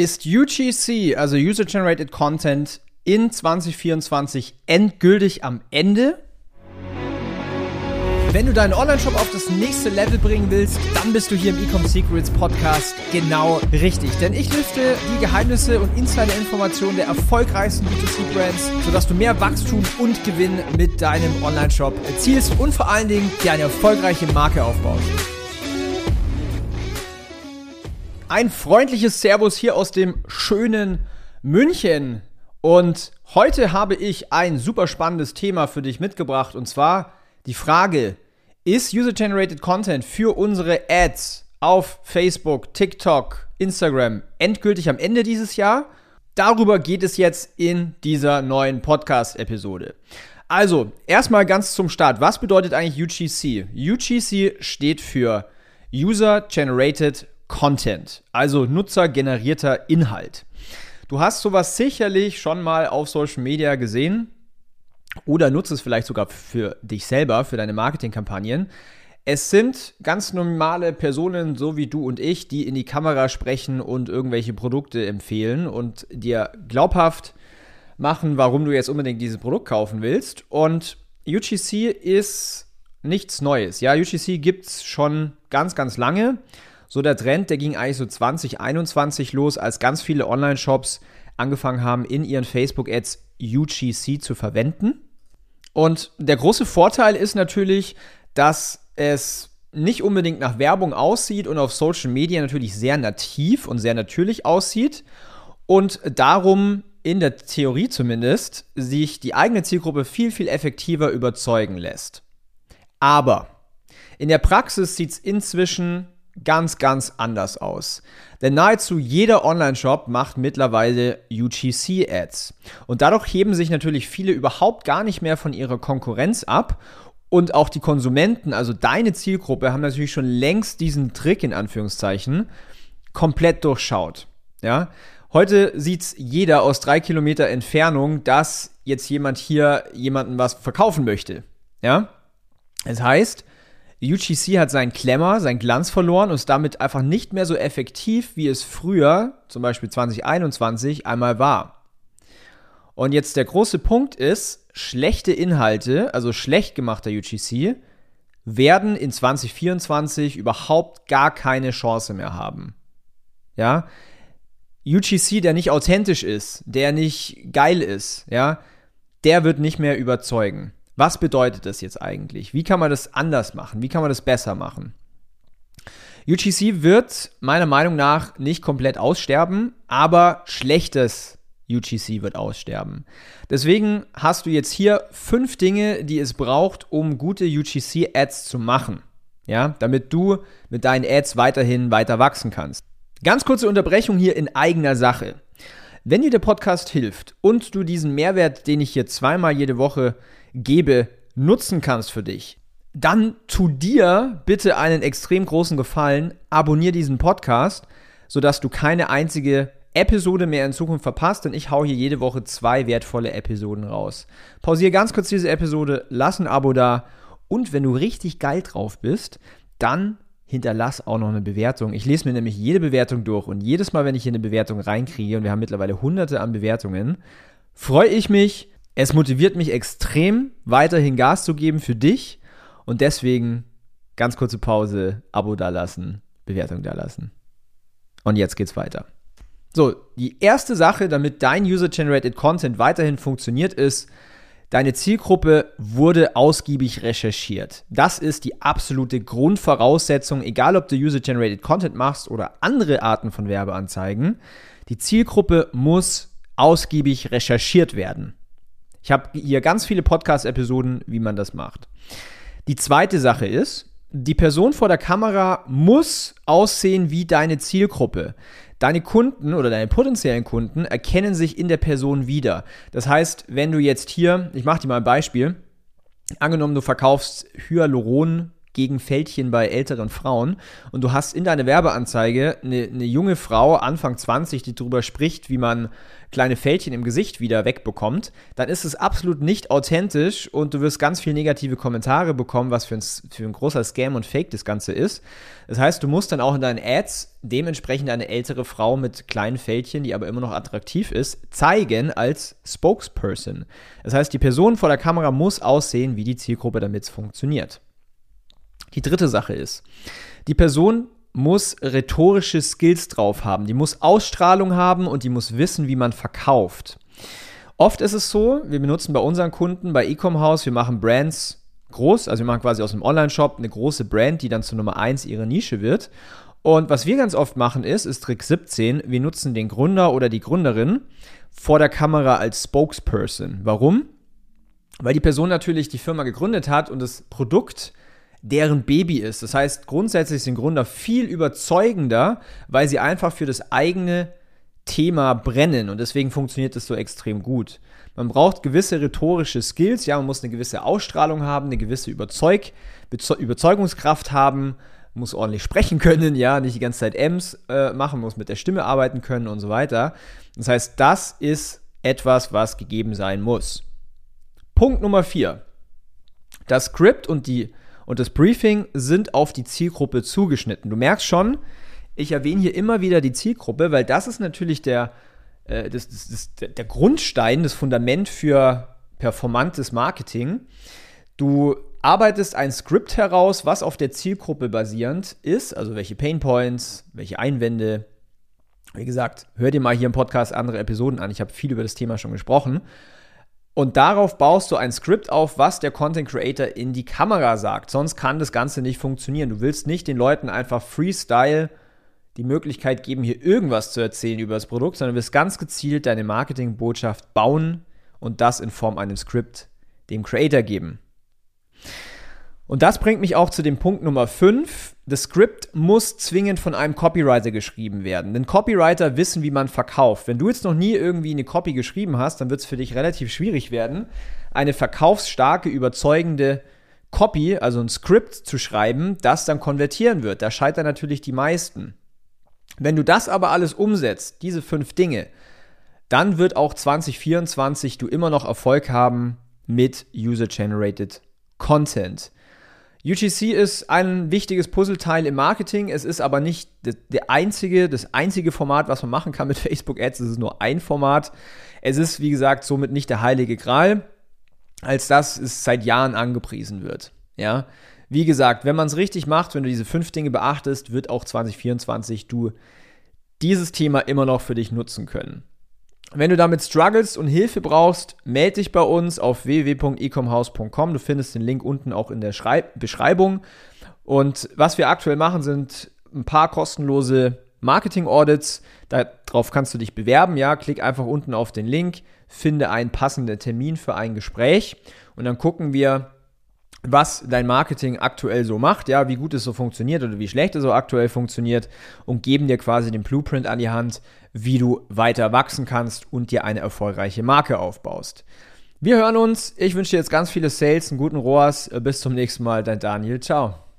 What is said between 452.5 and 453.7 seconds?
somit nicht der heilige